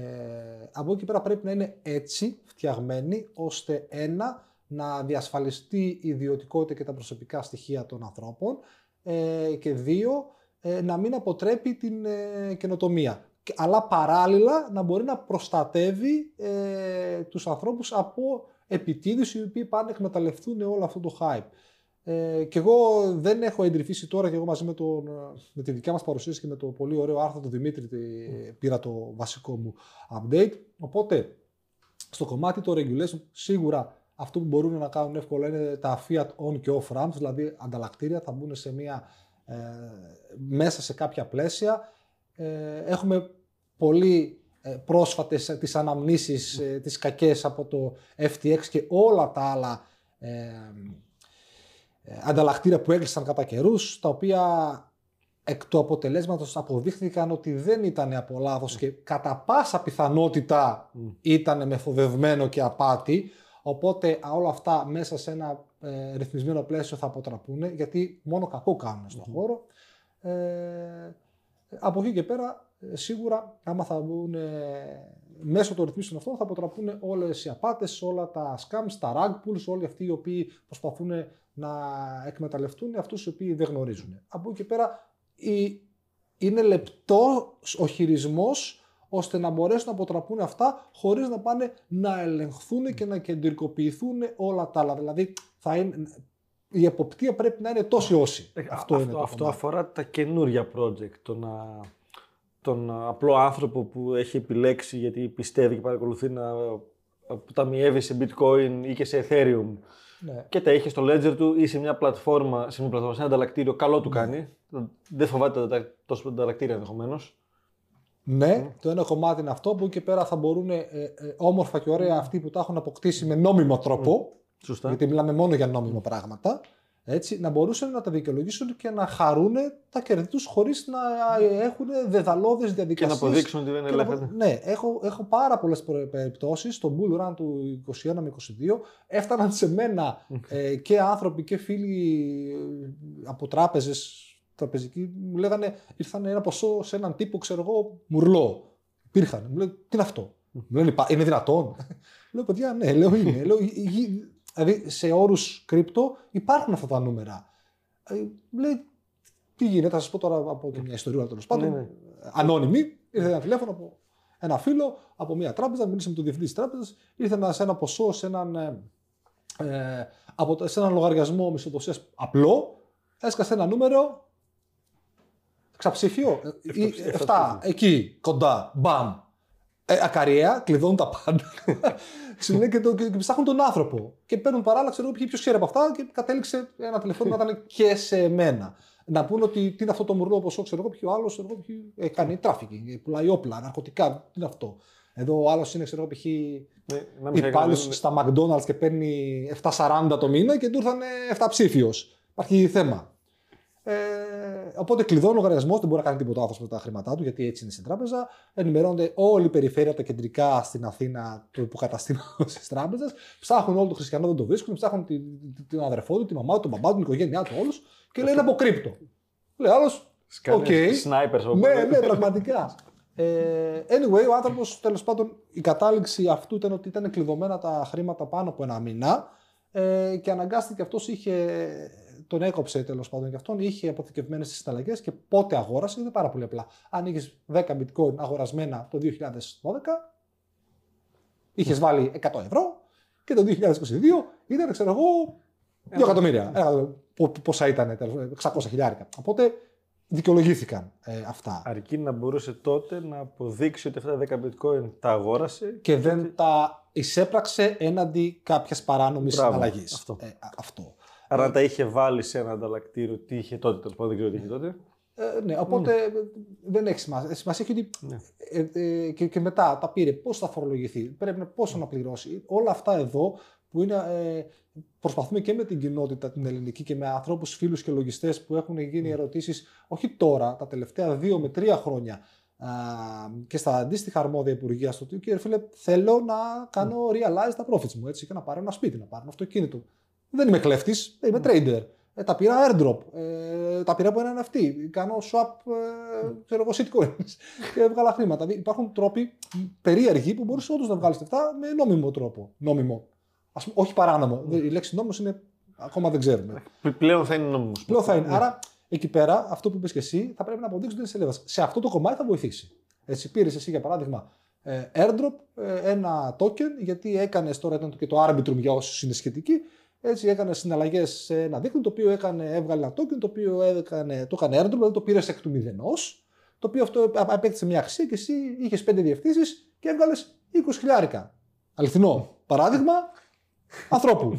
από 0.72 0.92
εκεί 0.92 1.04
πέρα 1.04 1.20
πρέπει 1.20 1.44
να 1.44 1.50
είναι 1.50 1.78
έτσι 1.82 2.38
φτιαγμένοι 2.44 3.28
ώστε 3.34 3.86
ένα 3.88 4.42
να 4.66 5.02
διασφαλιστεί 5.02 5.98
η 6.02 6.08
ιδιωτικότητα 6.08 6.75
και 6.75 6.84
τα 6.84 6.92
προσωπικά 6.92 7.42
στοιχεία 7.42 7.86
των 7.86 8.02
ανθρώπων 8.02 8.58
ε, 9.02 9.56
και 9.60 9.75
δύο 9.75 10.26
ε, 10.60 10.82
να 10.82 10.96
μην 10.96 11.14
αποτρέπει 11.14 11.75
την 11.75 12.04
ε, 12.04 12.54
καινοτομία. 12.54 13.25
Αλλά 13.56 13.82
παράλληλα 13.82 14.69
να 14.72 14.82
μπορεί 14.82 15.04
να 15.04 15.19
προστατεύει 15.19 16.32
ε, 16.37 17.22
τους 17.22 17.46
ανθρώπους 17.46 17.92
από 17.92 18.44
επιτίδους 18.66 19.34
οι 19.34 19.42
οποίοι 19.42 19.64
πάνε 19.64 19.84
να 19.84 19.90
εκμεταλλευτούν 19.90 20.62
όλο 20.62 20.84
αυτό 20.84 21.00
το 21.00 21.16
hype. 21.20 21.48
Ε, 22.06 22.44
και 22.44 22.58
εγώ 22.58 23.12
δεν 23.12 23.42
έχω 23.42 23.62
εντρυφήσει 23.62 24.08
τώρα 24.08 24.30
και 24.30 24.36
εγώ 24.36 24.44
μαζί 24.44 24.64
με, 24.64 24.74
τον, 24.74 25.08
με 25.52 25.62
τη 25.62 25.72
δικιά 25.72 25.92
μας 25.92 26.04
παρουσίαση 26.04 26.40
και 26.40 26.46
με 26.46 26.56
το 26.56 26.66
πολύ 26.66 26.96
ωραίο 26.96 27.18
άρθρο 27.18 27.40
του 27.40 27.48
Δημήτρη 27.48 27.88
πήρα 28.58 28.78
το 28.78 29.12
βασικό 29.16 29.56
μου 29.56 29.74
update. 30.10 30.52
Οπότε 30.78 31.36
Στο 32.10 32.24
κομμάτι 32.24 32.60
το 32.60 32.72
regulation, 32.72 33.20
σίγουρα 33.32 33.96
αυτό 34.14 34.38
που 34.38 34.44
μπορούν 34.44 34.78
να 34.78 34.88
κάνουν 34.88 35.16
εύκολα 35.16 35.48
είναι 35.48 35.76
τα 35.76 36.04
Fiat 36.08 36.26
on 36.36 36.60
και 36.60 36.70
off 36.70 36.96
ramps, 36.96 37.12
δηλαδή 37.14 37.54
ανταλλακτήρια, 37.56 38.20
θα 38.20 38.32
μπουν 38.32 38.54
σε 38.54 38.72
μια, 38.72 39.08
ε, 39.44 39.56
μέσα 40.48 40.82
σε 40.82 40.94
κάποια 40.94 41.26
πλαίσια. 41.26 41.80
Ε, 42.36 42.78
έχουμε 42.84 43.30
πολύ 43.76 44.42
ε, 44.60 44.76
πρόσφατες 44.84 45.48
ε, 45.48 45.56
τις 45.56 45.76
αναμνήσεις, 45.76 46.58
ε, 46.58 46.80
τις 46.82 46.98
κακές 46.98 47.44
από 47.44 47.64
το 47.64 47.96
FTX 48.16 48.60
και 48.70 48.84
όλα 48.88 49.32
τα 49.32 49.40
άλλα 49.40 49.86
ε, 50.18 50.28
ε, 50.28 50.52
ανταλλακτήρια 52.22 52.80
που 52.80 52.92
έκλεισαν 52.92 53.24
κατά 53.24 53.44
καιρούς, 53.44 53.98
τα 54.00 54.08
οποία 54.08 54.42
εκ 55.44 55.66
του 55.66 55.78
αποτελέσματος 55.78 56.56
αποδείχθηκαν 56.56 57.30
ότι 57.30 57.52
δεν 57.52 57.84
ήταν 57.84 58.14
από 58.14 58.38
λάθος 58.38 58.76
και 58.76 58.90
κατά 58.90 59.36
πάσα 59.36 59.82
πιθανότητα 59.82 60.90
ήταν 61.20 61.66
μεθοδευμένο 61.66 62.48
και 62.48 62.60
απάτη. 62.60 63.30
Οπότε 63.62 64.18
όλα 64.32 64.48
αυτά 64.48 64.86
μέσα 64.86 65.18
σε 65.18 65.30
ένα 65.30 65.64
ε, 65.80 66.16
ρυθμισμένο 66.16 66.62
πλαίσιο 66.62 66.96
θα 66.96 67.06
αποτραπούν 67.06 67.64
γιατί 67.64 68.20
μόνο 68.22 68.46
κακό 68.46 68.76
κάνουν 68.76 69.10
στον 69.10 69.24
χώρο. 69.32 69.64
Ε, 70.20 71.14
από 71.78 72.00
εκεί 72.00 72.12
και 72.12 72.22
πέρα 72.22 72.70
σίγουρα 72.92 73.58
άμα 73.62 73.84
θα 73.84 74.00
μπουν 74.00 74.34
μέσω 75.40 75.74
των 75.74 75.84
ρυθμίσεων 75.84 76.18
αυτών 76.18 76.36
θα 76.36 76.42
αποτραπούν 76.42 76.96
όλες 77.00 77.44
οι 77.44 77.48
απάτες, 77.48 78.02
όλα 78.02 78.30
τα 78.30 78.58
scams, 78.58 78.92
τα 79.00 79.12
rug 79.16 79.48
pulls, 79.48 79.64
όλοι 79.66 79.84
αυτοί 79.84 80.04
οι 80.04 80.10
οποίοι 80.10 80.50
προσπαθούν 80.66 81.10
να 81.54 81.70
εκμεταλλευτούν 82.26 82.96
αυτούς 82.96 83.26
οι 83.26 83.28
οποίοι 83.28 83.54
δεν 83.54 83.66
γνωρίζουν. 83.66 84.20
Από 84.28 84.50
εκεί 84.50 84.58
και 84.58 84.64
πέρα 84.64 85.10
είναι 86.38 86.62
λεπτός 86.62 87.78
ο 87.78 87.86
χειρισμός 87.86 88.84
ώστε 89.08 89.38
να 89.38 89.50
μπορέσουν 89.50 89.86
να 89.86 89.92
αποτραπούν 89.92 90.40
αυτά 90.40 90.90
χωρίς 90.94 91.28
να 91.28 91.38
πάνε 91.38 91.72
να 91.88 92.20
ελεγχθούν 92.20 92.94
και 92.94 93.04
να 93.04 93.18
κεντρικοποιηθούν 93.18 94.22
όλα 94.36 94.70
τα 94.70 94.80
άλλα. 94.80 94.94
Δηλαδή 94.94 95.32
θα 95.58 95.76
είναι, 95.76 95.96
η 96.68 96.84
εποπτεία 96.84 97.34
πρέπει 97.34 97.62
να 97.62 97.70
είναι 97.70 97.82
τόση 97.82 98.14
όση. 98.14 98.50
Ε, 98.54 98.62
αυτό, 98.70 98.94
αυτό, 98.94 99.18
αυτό 99.18 99.46
αφορά 99.46 99.92
τα 99.92 100.02
καινούργια 100.02 100.68
project, 100.76 101.18
το 101.22 101.34
να 101.34 101.80
τον 102.60 102.90
απλό 102.90 103.34
άνθρωπο 103.34 103.84
που 103.84 104.14
έχει 104.14 104.36
επιλέξει 104.36 104.98
γιατί 104.98 105.28
πιστεύει 105.28 105.74
και 105.74 105.80
παρακολουθεί 105.80 106.28
να 106.28 106.52
ταμιεύει 107.54 108.00
σε 108.00 108.16
bitcoin 108.20 108.80
ή 108.82 108.94
και 108.94 109.04
σε 109.04 109.26
ethereum 109.28 109.66
ναι. 110.25 110.47
και 110.49 110.61
τα 110.61 110.71
έχει 110.71 110.88
στο 110.88 111.03
ledger 111.03 111.35
του 111.37 111.55
ή 111.59 111.67
σε 111.67 111.79
μια 111.79 111.97
πλατφόρμα, 111.97 112.71
σε 112.71 112.81
μια 112.81 112.91
πλατφόρμα, 112.91 113.17
σε 113.17 113.23
ένα 113.23 113.35
ανταλλακτήριο, 113.35 113.75
καλό 113.75 114.00
του 114.00 114.09
ναι. 114.09 114.15
κάνει. 114.15 114.49
Δεν 115.11 115.26
φοβάται 115.26 115.93
τόσο 116.06 116.23
το 116.23 116.29
ανταλλακτήριο 116.29 116.75
ενδεχομένως. 116.75 117.38
Ναι, 118.26 118.47
ναι, 118.47 118.75
το 118.81 118.91
ένα 118.91 119.03
κομμάτι 119.03 119.41
είναι 119.41 119.50
αυτό 119.50 119.75
που 119.75 119.88
και 119.88 120.00
πέρα 120.00 120.25
θα 120.25 120.37
μπορούν 120.37 120.71
ε, 120.71 120.76
ε, 120.76 121.12
όμορφα 121.37 121.79
και 121.79 121.91
ωραία 121.91 122.17
αυτοί 122.17 122.41
που 122.41 122.50
τα 122.50 122.61
έχουν 122.61 122.76
αποκτήσει 122.76 123.26
με 123.26 123.35
νόμιμο 123.35 123.79
τρόπο. 123.79 124.32
Σωστά. 124.59 124.88
Γιατί 124.88 125.06
μιλάμε 125.06 125.32
μόνο 125.32 125.55
για 125.55 125.67
νόμιμο 125.67 126.00
πράγματα 126.00 126.61
έτσι, 127.04 127.40
να 127.40 127.50
μπορούσαν 127.50 127.90
να 127.90 128.00
τα 128.00 128.10
δικαιολογήσουν 128.10 128.76
και 128.76 128.90
να 128.90 129.06
χαρούν 129.06 129.54
τα 129.90 130.00
κέρδη 130.00 130.26
τους 130.26 130.46
χωρίς 130.46 130.86
να 130.86 130.98
έχουν 131.62 131.86
δεδαλώδε 132.08 132.66
διαδικασίε. 132.66 132.94
Και 132.94 133.06
να 133.06 133.28
αποδείξουν 133.28 133.60
ότι 133.60 133.70
δεν 133.70 133.86
ελέγχονται. 133.86 134.28
Ναι, 134.34 134.60
έχω, 134.62 135.00
έχω 135.04 135.24
πάρα 135.24 135.58
πολλές 135.58 135.84
περιπτώσεις. 136.10 136.74
Στο 136.74 136.96
Bull 136.98 137.20
Run 137.20 137.34
του 137.36 137.60
21 138.04 138.14
με 138.14 138.32
22 138.38 138.80
έφταναν 139.06 139.52
σε 139.52 139.68
μένα 139.68 140.26
ε, 140.48 140.76
και 140.76 141.00
άνθρωποι 141.00 141.44
και 141.44 141.56
φίλοι 141.56 142.50
ε, 142.52 143.28
από 143.28 143.48
τράπεζες 143.48 144.28
τραπεζικοί 144.54 145.12
μου 145.30 145.36
λέγανε 145.36 145.74
ήρθαν 145.96 146.24
ένα 146.24 146.40
ποσό 146.40 146.82
σε 146.82 146.96
έναν 146.96 147.16
τύπο, 147.16 147.38
ξέρω 147.38 147.60
εγώ, 147.60 148.00
μουρλό. 148.06 148.76
Υπήρχαν. 149.06 149.46
Μου 149.50 149.56
λένε, 149.56 149.70
τι 149.70 149.88
είναι 149.92 150.02
αυτό; 150.02 150.34
Μου 150.50 150.64
λένε, 150.70 150.94
είναι 151.08 151.24
δυνατόν; 151.24 151.76
λέω, 152.32 152.44
παιδιά, 152.44 152.72
ναι, 152.72 152.92
λέω 152.92 153.14
είναι. 153.14 153.44
λέω, 153.44 153.58
Δηλαδή 154.54 154.90
σε 154.90 155.12
όρους 155.12 155.64
κρύπτο 155.64 156.16
υπάρχουν 156.30 156.72
αυτά 156.72 156.86
τα 156.86 157.00
νούμερα. 157.00 157.48
Ε, 158.04 158.14
λέει, 158.50 158.86
τι 159.56 159.66
γίνεται, 159.66 159.88
θα 159.88 160.00
σας 160.00 160.10
πω 160.10 160.18
τώρα 160.18 160.36
από 160.36 160.72
μια 160.82 160.94
ιστορία 160.94 161.26
τέλος 161.26 161.46
πάντων. 161.46 161.70
Ναι, 161.70 161.76
ναι. 161.78 161.88
Ανώνυμη, 162.32 162.98
ήρθε 163.10 163.28
ένα 163.28 163.40
τηλέφωνο 163.40 163.70
από 163.70 163.98
ένα 164.44 164.58
φίλο 164.58 164.96
από 165.16 165.34
μια 165.34 165.52
τράπεζα, 165.52 165.86
μίλησε 165.86 166.08
με 166.08 166.14
τον 166.14 166.24
διευθυντή 166.24 166.46
της 166.46 166.56
τράπεζας, 166.56 166.96
ήρθε 167.16 167.52
σε 167.52 167.62
ένα 167.62 167.74
ποσό, 167.74 168.12
σε 168.12 168.26
έναν, 168.26 168.54
ε, 168.54 168.82
ε 169.56 170.08
από, 170.34 170.66
σε 170.66 170.80
έναν 170.80 170.92
λογαριασμό 170.92 171.50
μισθοδοσία 171.50 171.94
απλό, 172.14 172.82
έσκασε 173.20 173.54
ένα 173.54 173.66
νούμερο. 173.66 174.28
Ξαψήφιο, 175.76 176.40
7, 177.26 177.58
ε, 177.62 177.68
εκεί, 177.68 178.18
κοντά, 178.20 178.72
μπαμ. 178.74 179.14
Ε, 179.86 179.98
ακαριαία, 180.02 180.62
κλειδώνουν 180.64 180.96
τα 180.96 181.08
πάντα. 181.08 181.44
Σου 182.44 182.69
και, 182.69 182.81
το, 182.81 182.94
και, 182.94 183.10
ψάχνουν 183.19 183.44
τον 183.44 183.62
άνθρωπο. 183.62 184.14
Και 184.26 184.38
παίρνουν 184.38 184.62
παράλληλα, 184.62 184.90
ξέρω 184.90 185.10
ποιος 185.11 185.26
ξέρει 185.32 185.56
από 185.56 185.64
αυτά 185.64 185.92
και 185.96 186.06
κατέληξε 186.12 186.69
ένα 186.78 186.98
τηλεφώνημα 187.00 187.36
να 187.36 187.44
ήταν 187.44 187.64
και 187.66 187.94
σε 187.94 188.28
μένα. 188.28 188.75
Να 189.06 189.25
πούνε 189.25 189.44
ότι 189.44 189.70
τι 189.70 189.82
είναι 189.82 189.90
αυτό 189.90 190.04
το 190.04 190.14
μουρλό 190.14 190.40
ποσό, 190.40 190.62
ξέρω 190.62 190.81
εγώ, 190.81 190.90
ποιο 190.90 191.10
άλλο 191.10 191.32
ε, 191.96 192.08
κάνει 192.08 192.36
τράφικινγκ, 192.36 192.98
πουλάει 193.02 193.28
όπλα, 193.28 193.60
ναρκωτικά, 193.60 194.10
τι 194.10 194.32
είναι 194.40 194.46
αυτό. 194.46 194.76
Εδώ 195.14 195.42
ο 195.42 195.50
άλλος 195.50 195.75
είναι, 195.75 195.84
ξέρω 195.84 196.02
εγώ, 196.02 196.10
π.χ. 196.10 196.25
Ναι, 197.22 197.48
υπάλληλος 197.48 197.88
στα 197.90 198.12
McDonald's 198.19 198.64
και 198.64 198.75
παίρνει 198.75 199.42
7,40 199.62 200.19
το 200.20 200.28
μήνα 200.28 200.58
και 200.58 200.69
του 200.69 200.78
ήρθαν 200.78 200.98
7ψήφιο. 201.38 202.19
Υπάρχει 202.30 202.66
θέμα. 202.66 203.13
Ε, 203.86 203.94
οπότε 204.76 205.02
κλειδώνει 205.02 205.32
ο 205.32 205.36
λογαριασμός, 205.36 205.81
δεν 205.81 205.88
μπορεί 205.88 206.02
να 206.02 206.08
κάνει 206.08 206.19
τίποτα 206.22 206.40
άλλο 206.40 206.56
με 206.60 206.69
τα 206.69 206.78
χρήματά 206.78 207.14
του, 207.14 207.22
γιατί 207.22 207.46
έτσι 207.46 207.62
είναι 207.62 207.72
στην 207.72 207.84
τράπεζα. 207.84 208.28
Ενημερώνονται 208.54 209.12
όλη 209.14 209.46
η 209.46 209.48
περιφέρεια, 209.48 209.94
τα 209.94 210.02
κεντρικά 210.02 210.62
στην 210.62 210.84
Αθήνα 210.84 211.48
του 211.50 211.60
υποκαταστήματος 211.61 212.44
της 212.61 212.69
τράπεζας. 212.69 213.12
Ψάχνουν 213.40 213.78
όλο 213.78 213.88
το 213.88 213.94
χριστιανό, 213.94 214.26
δεν 214.26 214.36
το 214.36 214.44
βρίσκουν. 214.44 214.75
Ψάχνουν 214.75 215.04
την, 215.04 215.22
την 215.69 215.81
αδερφό 215.81 216.19
του, 216.19 216.25
τη 216.25 216.34
μαμά 216.34 216.54
του, 216.54 216.60
τον 216.60 216.70
μπαμπά 216.70 216.88
του, 216.88 216.94
την 216.94 217.02
οικογένειά 217.02 217.42
του, 217.42 217.54
όλους. 217.60 217.82
Και 218.12 218.22
λέει 218.22 218.34
από 218.34 218.54
crypto. 218.55 218.96
Λέει 219.56 219.72
άλλος. 219.72 220.08
Οκ. 220.52 220.66
Σνάιπερ 221.00 221.44
Ναι, 221.44 221.84
ναι, 221.90 221.98
πραγματικά. 221.98 222.75
Ε, 223.14 223.82
anyway, 223.88 224.28
ο 224.30 224.34
άνθρωπος 224.34 224.80
τέλος 224.80 225.02
πάντων 225.02 225.37
η 225.52 225.60
κατάληξη 225.60 226.28
αυτού 226.28 226.54
ήταν 226.54 226.72
ότι 226.72 226.88
ήταν 226.88 227.10
κλειδωμένα 227.10 227.58
τα 227.58 227.84
χρήματα 227.90 228.26
πάνω 228.26 228.48
από 228.50 228.62
ένα 228.62 228.80
μήνα 228.80 229.28
ε, 229.70 230.16
και 230.22 230.30
αναγκάστηκε 230.30 230.82
αυτός 230.82 231.08
είχε 231.08 231.46
τον 232.26 232.43
έκοψε 232.43 232.82
τέλος 232.82 233.09
πάντων 233.09 233.31
και 233.31 233.37
αυτόν, 233.37 233.59
είχε 233.59 233.88
αποθηκευμένες 233.88 234.49
τις 234.49 234.56
συναλλαγές 234.56 235.00
και 235.00 235.12
πότε 235.12 235.56
αγόρασε, 235.56 236.00
είναι 236.00 236.11
πάρα 236.11 236.29
πολύ 236.29 236.44
απλά. 236.44 236.67
Αν 236.91 237.06
είχες 237.06 237.35
10 237.53 237.62
bitcoin 237.62 238.15
αγορασμένα 238.17 238.88
το 238.91 238.99
2012, 238.99 239.09
είχες 241.55 241.79
βάλει 241.79 242.12
100 242.23 242.41
ευρώ 242.44 242.81
και 243.25 243.35
το 243.35 243.44
2022 243.47 243.50
ήταν, 244.47 244.73
ξέρω 244.73 244.90
εγώ, 244.90 245.37
2 245.90 246.02
εκατομμύρια. 246.02 246.52
Πόσα 247.43 247.66
ήταν, 247.66 247.99
600 248.43 248.69
χιλιάρικα. 248.69 249.09
Οπότε 249.19 249.52
δικαιολογήθηκαν 250.09 250.93
ε, 251.00 251.23
αυτά. 251.26 251.62
Αρκεί 251.64 251.99
να 251.99 252.12
μπορούσε 252.12 252.52
τότε 252.52 253.00
να 253.00 253.19
αποδείξει 253.19 253.88
ότι 253.88 253.99
αυτά 253.99 254.19
τα 254.19 254.38
10 254.40 254.45
bitcoin 254.45 254.90
τα 255.00 255.11
αγόρασε. 255.11 255.78
Και, 255.83 255.97
δεν 255.97 256.35
τα 256.35 256.85
εισέπραξε 256.93 257.76
έναντι 257.78 258.40
κάποιας 258.43 258.83
παράνομης 258.83 259.35
συναλλαγής. 259.35 259.95
Αυτό. 259.95 260.16
Ε, 260.21 260.26
αυτό. 260.57 260.95
Άρα 261.35 261.50
τα 261.50 261.62
είχε 261.62 261.85
βάλει 261.85 262.23
σε 262.23 262.38
ένα 262.38 262.50
ανταλλακτήριο, 262.50 263.19
τι 263.19 263.37
είχε 263.37 263.59
τότε, 263.59 263.81
τέλος 263.81 263.97
πάντων, 263.97 264.09
δεν 264.09 264.17
ξέρω 264.17 264.31
τι 264.31 264.37
είχε 264.37 264.47
τότε. 264.47 264.76
Ε, 265.14 265.41
ναι, 265.45 265.59
οπότε 265.59 265.93
mm. 266.07 266.43
δεν 266.62 266.87
έχει 266.87 266.99
σημασία. 266.99 267.35
Σημασία 267.35 267.67
έχει 267.69 267.81
ότι 267.81 267.91
ναι. 268.00 268.17
ε, 268.38 268.71
ε, 268.73 269.11
και, 269.11 269.26
και, 269.26 269.41
μετά 269.41 269.79
τα 269.81 269.91
πήρε, 269.93 270.12
πώς 270.12 270.38
θα 270.38 270.49
φορολογηθεί, 270.49 271.03
πρέπει 271.03 271.38
να 271.38 271.47
πόσο 271.47 271.79
να 271.79 271.87
πληρώσει. 271.87 272.43
Όλα 272.47 272.71
αυτά 272.71 272.97
εδώ 272.97 273.38
που 273.69 273.83
είναι, 273.83 273.95
ε, 273.95 274.45
προσπαθούμε 275.00 275.41
και 275.41 275.53
με 275.53 275.64
την 275.64 275.81
κοινότητα 275.81 276.31
την 276.31 276.47
ελληνική 276.47 276.83
και 276.83 276.95
με 276.95 277.09
ανθρώπους, 277.09 277.55
φίλους 277.55 277.83
και 277.83 277.93
λογιστές 277.93 278.45
που 278.45 278.57
έχουν 278.57 278.79
γίνει 278.79 279.09
mm. 279.09 279.12
ερωτήσεις, 279.12 279.67
όχι 279.88 280.09
τώρα, 280.09 280.57
τα 280.57 280.67
τελευταία 280.67 281.17
δύο 281.17 281.38
με 281.38 281.49
τρία 281.49 281.76
χρόνια 281.76 282.21
α, 282.57 282.69
και 283.47 283.57
στα 283.57 283.76
αντίστοιχα 283.76 284.21
αρμόδια 284.21 284.53
υπουργεία 284.53 284.93
στο 284.93 285.05
ότι 285.05 285.19
κύριε 285.19 285.38
φίλε, 285.38 285.59
θέλω 285.71 286.21
να 286.21 286.35
κάνω 286.71 286.97
realize 287.09 287.55
τα 287.57 287.67
profits 287.71 287.93
μου 287.93 288.09
έτσι, 288.09 288.26
και 288.26 288.33
να 288.33 288.43
πάρω 288.43 288.61
ένα 288.61 288.71
σπίτι, 288.71 288.97
να 288.97 289.05
πάρω 289.05 289.23
ένα 289.23 289.31
αυτοκίνητο. 289.31 289.83
Δεν 290.37 290.49
είμαι 290.49 290.59
κλέφτης, 290.59 291.19
είμαι 291.26 291.41
trader. 291.45 291.83
Ε, 292.14 292.23
τα 292.23 292.35
πήρα 292.35 292.55
airdrop. 292.71 292.99
Ε, 293.12 293.83
τα 293.83 293.95
πήρα 293.95 294.09
από 294.09 294.21
έναν 294.21 294.38
αυτή. 294.38 294.88
Κάνω 294.93 295.17
swap, 295.17 295.73
ε, 295.73 296.33
ξέρω 296.47 296.62
εγώ, 296.62 296.71
shitcoins. 296.75 297.31
και 297.75 297.81
έβγαλα 297.81 298.12
χρήματα. 298.12 298.45
Δηλαδή, 298.45 298.61
υπάρχουν 298.61 298.93
τρόποι 298.93 299.33
περίεργοι 299.83 300.35
που 300.35 300.45
μπορείς 300.45 300.71
όντως 300.71 300.88
να 300.88 300.97
βγάλεις 300.97 301.21
αυτά 301.21 301.57
με 301.61 301.73
νόμιμο 301.73 302.11
τρόπο. 302.11 302.53
Νόμιμο. 302.57 303.07
Ας 303.53 303.64
πούμε, 303.64 303.76
όχι 303.79 303.95
παράνομο. 303.95 304.45
Η 304.50 304.69
λέξη 304.69 304.95
νόμο 304.95 305.11
είναι. 305.21 305.43
Ακόμα 305.76 306.11
δεν 306.11 306.21
ξέρουμε. 306.21 306.62
Πλέον 306.99 307.25
θα 307.25 307.35
είναι 307.35 307.45
νόμιμος. 307.45 307.85
Πλέον 307.85 308.03
θα 308.03 308.14
είναι. 308.14 308.35
Άρα, 308.35 308.59
εκεί 308.88 309.09
πέρα, 309.09 309.47
αυτό 309.50 309.71
που 309.71 309.76
είπες 309.76 309.93
και 309.93 309.99
εσύ, 309.99 310.35
θα 310.37 310.45
πρέπει 310.45 310.61
να 310.61 310.67
αποδείξεις 310.67 311.14
ότι 311.14 311.23
είναι 311.23 311.33
Σε 311.45 311.62
αυτό 311.62 311.81
το 311.81 311.88
κομμάτι 311.88 312.17
θα 312.17 312.25
βοηθήσει. 312.25 312.71
Έτσι, 313.05 313.31
πήρες 313.31 313.55
εσύ 313.55 313.71
για 313.71 313.81
παράδειγμα 313.81 314.31
ε, 314.64 314.91
airdrop, 314.95 315.62
ε, 315.62 315.91
ένα 315.91 316.37
token, 316.38 316.71
γιατί 316.81 317.19
έκανες 317.19 317.59
τώρα 317.59 317.79
και 317.99 318.07
το 318.07 318.25
arbitrum 318.25 318.57
για 318.57 318.73
όσους 318.73 319.03
είναι 319.03 319.12
σχετικοί 319.12 319.53
έτσι 320.06 320.28
έκανε 320.28 320.54
συναλλαγές 320.54 321.11
σε 321.11 321.42
ένα 321.42 321.61
δίκτυο 321.61 321.80
το 321.80 321.88
οποίο 321.88 322.11
έκανε, 322.11 322.56
έβγαλε 322.56 322.84
ένα 322.84 322.92
token 322.92 323.18
το 323.20 323.26
οποίο 323.26 323.62
έκανε, 323.62 324.26
το 324.26 324.37
έκανε 324.40 324.61
airdrop, 324.61 324.70
δηλαδή 324.70 324.92
το 324.92 325.00
πήρε 325.00 325.18
εκ 325.18 325.40
του 325.40 325.50
μηδενός. 325.50 326.26
Το 326.58 326.66
οποίο 326.66 326.82
αυτό 326.82 327.11
απέκτησε 327.14 327.66
μια 327.66 327.78
αξία 327.78 328.04
και 328.04 328.14
εσύ 328.14 328.32
είχες 328.61 328.84
πέντε 328.84 329.02
διευθύνσεις 329.02 329.73
και 329.80 329.88
έβγαλες 329.88 330.38
20 330.52 330.58
χιλιάρικα. 330.78 331.34
Αληθινό. 331.75 332.37
Παράδειγμα 332.46 332.92
ανθρώπου. 333.88 334.34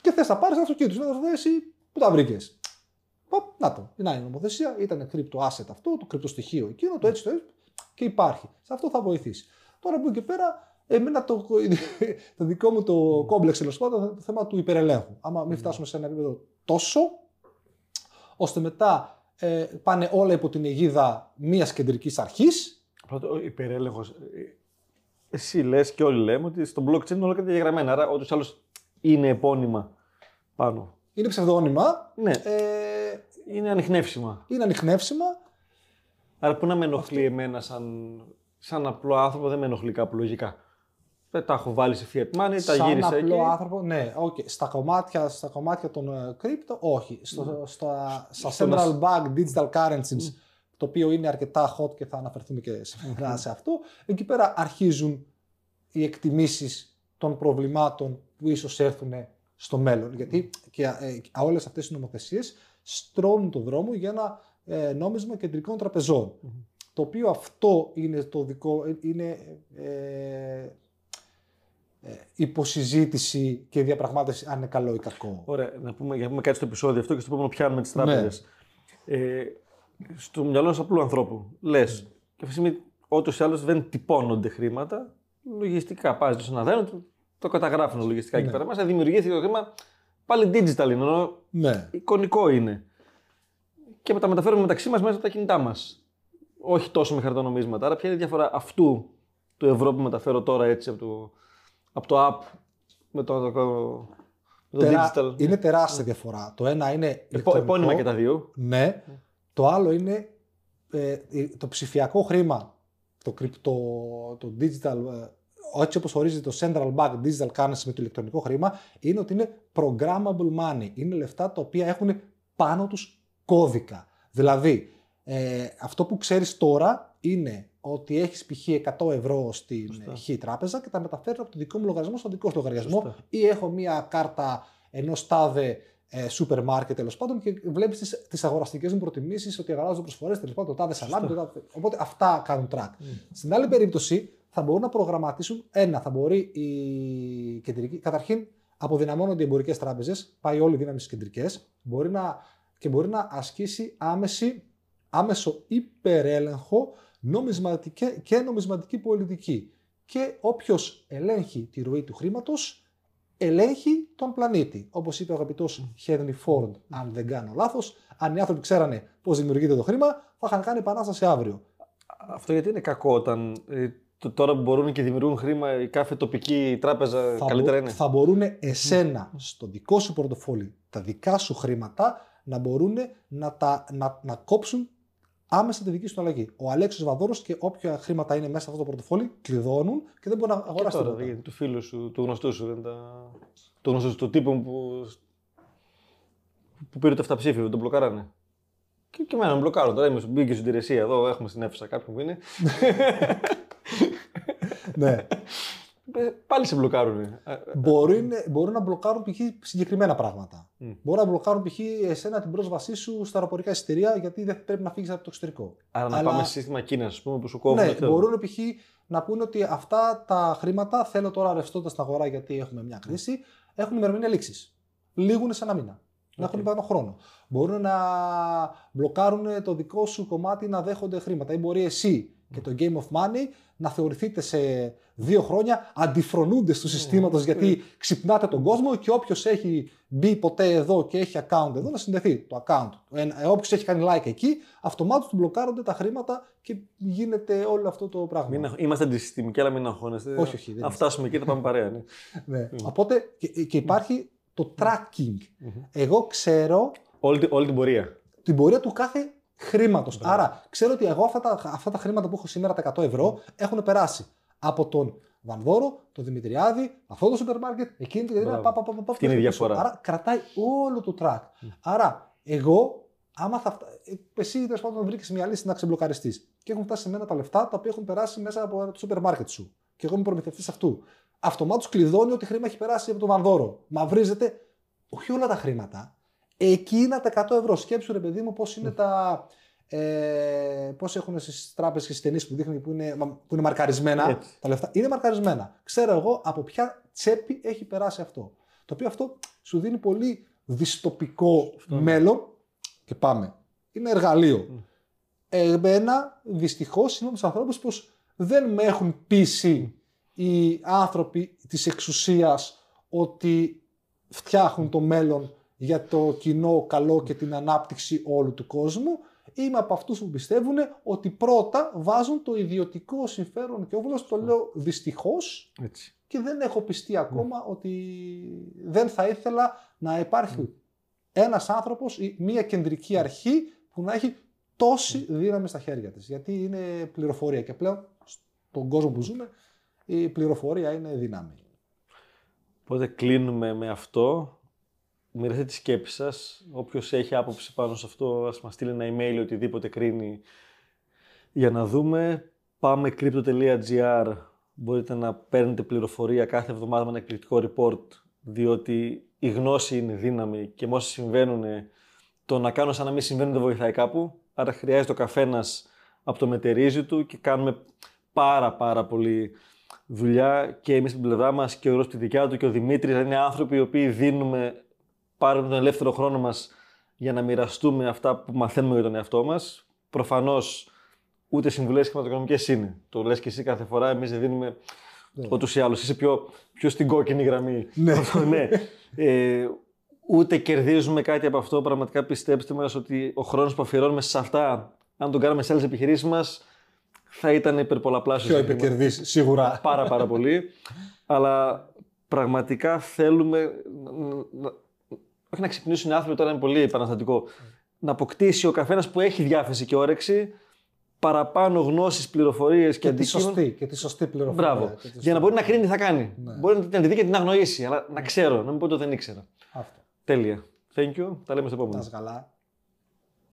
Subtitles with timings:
[0.00, 1.04] και θες να πάρεις ένα αυτοκίνητο.
[1.04, 1.50] Να το εσύ
[1.92, 2.60] που τα βρήκες.
[3.58, 3.92] Να το.
[3.96, 4.76] Να η νομοθεσία.
[4.78, 7.44] Ήταν κρυπτο asset αυτό, το κρυπτοστοιχείο εκείνο, το έτσι το έτσι.
[7.94, 8.48] Και υπάρχει.
[8.62, 9.44] Σε αυτό θα βοηθήσει.
[9.80, 11.46] Τώρα από εκεί και πέρα, εμένα το,
[12.36, 15.16] το δικό μου το κόμπλεξ τέλος πάντων το θέμα του υπερελέγχου.
[15.20, 17.00] Άμα μην φτάσουμε σε ένα επίπεδο τόσο,
[18.36, 22.82] ώστε μετά ε, πάνε όλα υπό την αιγίδα μιας κεντρικής αρχής.
[23.06, 24.14] Πρώτο, ο υπερέλεγχος.
[25.30, 27.92] Εσύ λες και όλοι λέμε ότι στο blockchain είναι όλα καταγεγραμμένα.
[27.92, 28.44] Άρα, όντω άλλο
[29.00, 29.96] είναι επώνυμα
[30.56, 30.98] πάνω.
[31.14, 32.12] Είναι ψευδόνυμα.
[32.14, 32.30] Ναι.
[32.30, 34.44] Ε, είναι ανοιχνεύσιμα.
[34.48, 35.24] Είναι ανοιχνεύσιμα.
[36.38, 38.22] Άρα, πού να με ενοχλεί εμένα σαν,
[38.58, 40.56] σαν απλό άνθρωπο, δεν με ενοχλεί κάπου λογικά.
[41.30, 43.44] Δεν τα έχω βάλει σε fiat money, τα σαν γύρισα απλό εκεί.
[43.44, 44.44] άνθρωπο, ναι, okay.
[44.44, 47.20] στα, κομμάτια, στα κομμάτια των ε, crypto, όχι.
[47.22, 50.32] Στο, στα, στα Στο central bank digital currencies,
[50.76, 55.26] το οποίο είναι αρκετά hot και θα αναφερθούμε και σήμερα σε αυτό, εκεί πέρα αρχίζουν
[55.92, 59.12] οι εκτιμήσεις των προβλημάτων που ίσως έρθουν
[59.56, 60.14] στο μέλλον.
[60.14, 65.78] Γιατί και ε, όλες αυτές οι νομοθεσίες στρώνουν το δρόμο για ένα ε, νόμισμα κεντρικών
[65.78, 66.32] τραπεζών.
[66.92, 69.38] Το οποίο αυτό είναι το δικό, είναι
[69.74, 70.72] ε, ε,
[72.38, 75.42] υποσυζήτηση και διαπραγμάτευση αν είναι καλό ή κακό.
[75.44, 77.92] Ωραία, να πούμε, για να πούμε κάτι στο επεισόδιο αυτό και στο επόμενο πιάνουμε τις
[77.92, 78.44] τράπεζες.
[79.04, 79.44] Ε,
[80.16, 81.98] στο μυαλό ενό απλού ανθρώπου λες,
[82.36, 85.14] και αυτή τη στιγμή ούτω ή άλλως δεν τυπώνονται χρήματα.
[85.58, 87.02] Λογιστικά πας σε ένα δένο, το,
[87.38, 88.84] το καταγράφουν λογιστικά εκεί πέρα μέσα.
[88.84, 89.74] Δημιουργήθηκε το χρήμα.
[90.26, 91.88] Πάλι digital είναι, ενώ Ναι.
[91.90, 92.84] εικονικό είναι.
[94.02, 96.02] Και τα μεταφέρουμε μεταξύ μας μέσα από τα κινητά μας.
[96.60, 97.86] Όχι τόσο με χαρτονομίσματα.
[97.86, 99.10] Άρα, ποια είναι η διαφορά αυτού
[99.56, 101.30] του ευρώ που μεταφέρω τώρα έτσι από το,
[101.98, 102.40] από το app
[103.10, 103.60] με το, το,
[104.70, 105.34] με το Τερά- digital.
[105.36, 106.52] Είναι τεράστια διαφορά.
[106.56, 107.06] Το ένα είναι.
[107.06, 107.62] Επό, ηλεκτρονικό.
[107.62, 108.50] επώνυμα και τα δύο.
[108.54, 109.02] Ναι.
[109.52, 110.28] Το άλλο είναι
[110.90, 111.16] ε,
[111.58, 112.74] το ψηφιακό χρήμα,
[113.24, 113.72] το, κρυπτο,
[114.38, 118.78] το digital, ε, έτσι όπως ορίζει το central bank digital currency με το ηλεκτρονικό χρήμα,
[119.00, 120.90] είναι ότι είναι programmable money.
[120.94, 122.20] Είναι λεφτά τα οποία έχουν
[122.56, 124.06] πάνω τους κώδικα.
[124.30, 124.92] Δηλαδή,
[125.24, 128.68] ε, αυτό που ξέρεις τώρα είναι ότι έχεις π.χ.
[128.98, 130.14] 100 ευρώ στην Σωστά.
[130.16, 133.16] χ τράπεζα και τα μεταφέρω από το δικό μου λογαριασμό στο δικό σου λογαριασμό Σωστά.
[133.28, 138.92] ή έχω μία κάρτα ενός τάδε ε, σούπερ μάρκετ τέλος πάντων και βλέπεις τις αγοραστικές
[138.92, 141.26] μου προτιμήσεις ότι αγοράζω προσφορές τέλος πάντων το τάδες σαλάμι.
[141.26, 141.62] Το τάδε...
[141.72, 142.90] Οπότε αυτά κάνουν track.
[143.32, 147.98] Στην άλλη περίπτωση θα μπορούν να προγραμματίσουν ένα, θα μπορεί η κεντρική.
[147.98, 152.38] Καταρχήν, αποδυναμώνονται οι εμπορικές τράπεζες, πάει όλη η δύναμη στις κεντρικές μπορεί να,
[152.78, 154.62] και μπορεί να ασκήσει άμεση,
[155.10, 159.72] άμεσο υπερέλεγχο νομισματική και νομισματική πολιτική.
[160.04, 162.82] Και όποιος ελέγχει τη ροή του χρήματος,
[163.36, 164.88] ελέγχει τον πλανήτη.
[164.90, 169.38] Όπως είπε ο αγαπητός Χένρι Φόρντ, αν δεν κάνω λάθος, αν οι άνθρωποι ξέρανε πώς
[169.38, 170.06] δημιουργείται το χρήμα,
[170.38, 171.62] θα είχαν κάνει επανάσταση αύριο.
[172.28, 176.16] Αυτό γιατί είναι κακό όταν ε, το- τώρα που μπορούν και δημιουργούν χρήμα η κάθε
[176.16, 177.90] τοπική τράπεζα θα, καλύτερα μπο- είναι.
[177.92, 182.96] θα μπορούν εσένα, στο δικό σου πορτοφόλι, τα δικά σου χρήματα να μπορούν
[183.28, 184.88] να, τα, να, να κόψουν
[185.48, 186.48] άμεσα τη δική σου αλλαγή.
[186.56, 190.38] Ο Αλέξης Βαδόρος και όποια χρήματα είναι μέσα σε αυτό το πορτοφόλι κλειδώνουν και δεν
[190.38, 191.24] μπορεί να Και αγοράσει τώρα, τίποτα.
[191.24, 193.24] δηλαδή, του φίλου σου, του γνωστού σου, δεν τα...
[193.82, 195.06] του γνωστού σου, του τύπου που,
[196.90, 198.28] που πήρε το εφταψήφιο, τον μπλοκαράνε.
[199.10, 199.94] Και, και εμένα με μπλοκάρουν.
[199.94, 202.38] Τώρα είμαι, μπήκε στην υπηρεσία εδώ, έχουμε στην αίθουσα κάποιον που είναι.
[204.94, 205.26] ναι.
[206.18, 207.26] Ε, Πάλι σε μπλοκάρουν.
[207.76, 209.40] Μπορούν, μπορούν να μπλοκάρουν π.χ.
[209.62, 210.70] συγκεκριμένα πράγματα.
[210.76, 210.90] Μμ.
[211.02, 211.78] Μπορούν να μπλοκάρουν π.χ.
[212.08, 215.76] εσένα την πρόσβασή σου στα αεροπορικά εισιτήρια γιατί δεν πρέπει να φύγεις από το εξωτερικό.
[215.90, 217.84] Άρα να Αλλά- πάμε σε σύστημα Κίνας, ας πούμε, που σου κόβουν.
[217.84, 218.10] Ναι, αυτό.
[218.10, 218.58] μπορούν π.χ.
[219.06, 223.38] να πούνε ότι αυτά τα χρήματα θέλω τώρα ρευστότητα στην αγορά γιατί έχουμε μια κρίση,
[223.74, 224.76] έχουν ημερομηνία λήξης.
[225.14, 226.00] Λήγουν σε ένα μήνα.
[226.36, 227.16] Να έχουν πάνω χρόνο.
[227.48, 227.94] Μπορούν να
[228.92, 231.52] μπλοκάρουν το δικό σου κομμάτι να δέχονται χρήματα.
[231.52, 234.58] Ή μπορεί εσύ και το Game of Money να θεωρηθείτε σε
[235.14, 241.06] δύο χρόνια αντιφρονούνται του συστήματος γιατί ξυπνάτε τον κόσμο και όποιος έχει μπει ποτέ εδώ
[241.06, 242.88] και έχει account εδώ να συνδεθεί το account.
[243.46, 248.18] Όποιος έχει κάνει like εκεί, αυτομάτως του μπλοκάρονται τα χρήματα και γίνεται όλο αυτό το
[248.18, 248.48] πράγμα.
[248.50, 250.30] Μην, αγχ- είμαστε αντισυστημικοί, αλλά μην αγχώνεστε.
[250.36, 251.04] Όχι, όχι, δεν Να είμαστε.
[251.04, 251.90] φτάσουμε εκεί, θα πάμε παρέα.
[251.90, 252.02] Ναι.
[252.58, 252.68] Ναι.
[252.84, 255.34] Οπότε και, και υπάρχει το tracking.
[255.92, 258.20] Εγώ ξέρω όλη, τη- όλη την πορεία.
[258.42, 260.20] την πορεία του κάθε χρήματος.
[260.22, 263.40] Άρα ξέρω ότι εγώ αυτά τα, αυτά τα χρήματα που έχω σήμερα, τα 100 ευρώ,
[263.56, 264.26] έχουν περάσει
[264.58, 268.58] από τον Βανδόρο, τον Δημητριάδη, αυτό το σούπερ μάρκετ, εκείνη την εταιρεία.
[268.60, 268.82] Μπράβο.
[268.82, 269.48] πα, πα, πα, πα, Αυτή είναι η πίσω.
[269.50, 269.80] διαφορά.
[269.80, 270.38] Άρα κρατάει
[270.84, 271.40] όλο το track.
[271.80, 273.70] Άρα εγώ, άμα θα.
[273.70, 277.24] φτα- ε, Εσύ τέλος πάντων βρήκες μια λύση να ξεμπλοκαριστείς και έχουν φτάσει σε μένα
[277.26, 279.72] τα λεφτά τα οποία έχουν περάσει μέσα από το σούπερ μάρκετ σου.
[279.96, 281.02] Και εγώ είμαι προμηθευτής αυτού.
[281.38, 283.84] Αυτομάτως κλειδώνει ότι χρήμα έχει περάσει από τον Βανδόρο.
[283.86, 284.60] Μαυρίζεται
[285.08, 286.16] όχι όλα τα χρήματα,
[286.58, 287.76] εκείνα τα 100 ευρώ.
[287.76, 289.44] Σκέψου ρε παιδί μου πώς είναι τα,
[289.90, 294.28] Ε, Πώς έχουν στις τράπεζες και στις ταινίες που δείχνουν που είναι, που είναι μαρκαρισμένα
[294.28, 294.50] Έτσι.
[294.60, 294.90] τα λεφτά.
[294.92, 295.80] Είναι μαρκαρισμένα.
[295.82, 298.52] Ξέρω εγώ από ποια τσέπη έχει περάσει αυτό.
[298.84, 302.40] Το οποίο αυτό σου δίνει πολύ δυστοπικό μέλλον.
[303.04, 303.54] Και πάμε.
[303.92, 304.84] Είναι εργαλείο.
[305.48, 307.90] Εμένα, δυστυχώς, είμαι από τους ανθρώπους που
[308.36, 309.94] δεν με έχουν πείσει
[310.34, 313.82] οι άνθρωποι της εξουσίας ότι
[314.28, 319.18] φτιάχνουν το μέλλον για το κοινό καλό και την ανάπτυξη όλου του κόσμου.
[319.54, 324.70] Είμαι από αυτούς που πιστεύουν ότι πρώτα βάζουν το ιδιωτικό συμφέρον και όβουλος, το λέω
[324.74, 326.14] δυστυχώς Έτσι.
[326.26, 327.92] και δεν έχω πιστεί ακόμα ότι
[328.84, 330.74] δεν θα ήθελα να υπάρχει
[331.32, 334.36] ένας άνθρωπος ή μία κεντρική αρχή που να έχει
[334.76, 336.26] τόση δύναμη στα χέρια της.
[336.26, 339.48] Γιατί είναι πληροφορία και πλέον στον κόσμο που ζούμε
[340.04, 341.52] η πληροφορία είναι δύναμη.
[342.82, 344.57] Οπότε κλείνουμε με αυτό.
[345.40, 346.66] Μοιραστείτε τη σκέψη σας.
[346.70, 350.40] Όποιος έχει άποψη πάνω σε αυτό, ας μας στείλει ένα email ή οτιδήποτε κρίνει
[351.52, 352.50] για να δούμε.
[352.78, 354.36] Πάμε crypto.gr.
[354.74, 358.06] Μπορείτε να παίρνετε πληροφορία κάθε εβδομάδα με ένα εκπληκτικό report,
[358.40, 361.64] διότι η γνώση είναι δύναμη και με όσα συμβαίνουν,
[362.44, 364.40] το να κάνω σαν να μην συμβαίνουν δεν βοηθάει κάπου.
[364.54, 365.88] Άρα χρειάζεται ο καθένας
[366.22, 367.76] από το μετερίζει του και κάνουμε
[368.32, 369.50] πάρα πάρα πολύ
[370.06, 373.10] δουλειά και εμείς στην πλευρά μας και ο Ρος τη δικιά του και ο Δημήτρης
[373.10, 374.82] δηλαδή είναι άνθρωποι οι οποίοι δίνουμε
[375.38, 376.70] πάρα τον ελεύθερο χρόνο μας
[377.16, 379.86] για να μοιραστούμε αυτά που μαθαίνουμε για τον εαυτό μας.
[380.10, 380.90] Προφανώς
[381.48, 382.96] ούτε συμβουλές χρηματοοικονομικές είναι.
[383.08, 384.76] Το λες και εσύ κάθε φορά, εμείς δεν δίνουμε
[385.32, 385.46] Ναι.
[385.50, 386.02] ούτως ή άλλως.
[386.02, 387.86] Είσαι πιο, πιο στην κόκκινη γραμμή.
[387.94, 388.14] Ναι.
[388.48, 388.68] ναι.
[389.16, 389.68] Ε,
[390.26, 391.82] ούτε κερδίζουμε κάτι από αυτό.
[391.82, 395.84] Πραγματικά πιστέψτε μας ότι ο χρόνος που αφιερώνουμε σε αυτά, αν τον κάναμε σε άλλες
[395.84, 396.64] επιχειρήσεις μας,
[397.28, 398.48] θα ήταν υπερπολαπλάσιος.
[398.48, 398.78] Πιο το χρήμα.
[398.80, 399.80] επικερδής, σίγουρα.
[399.82, 400.70] Πάρα πάρα πολύ.
[401.26, 401.88] Αλλά
[402.28, 403.70] πραγματικά θέλουμε
[404.04, 404.10] να-
[404.60, 404.72] να-
[405.50, 407.42] όχι να ξυπνήσουν οι άνθρωποι, τώρα είναι πολύ επαναστατικό.
[407.98, 410.52] Να αποκτήσει ο καθένας που έχει διάθεση και όρεξη
[411.18, 413.48] παραπάνω γνώσεις, πληροφορίες και, Και τη αντικείμενα.
[413.54, 414.74] σωστή, και τη σωστή πληροφορία.
[414.74, 414.94] Μπράβο.
[415.02, 416.32] Και τη Για να μπορεί να κρίνει τι θα κάνει.
[416.36, 416.52] Ναι.
[416.52, 419.12] Μπορεί να τη δει και την αγνοήσει, αλλά να ξέρω, να μην πω ότι δεν
[419.12, 419.46] ήξερα.
[419.72, 420.00] Αυτό.
[420.24, 420.64] Τέλεια.
[420.94, 421.36] Thank you.
[421.44, 421.94] Τα λέμε στο επόμενο.
[421.94, 422.52] Να είσαι καλά.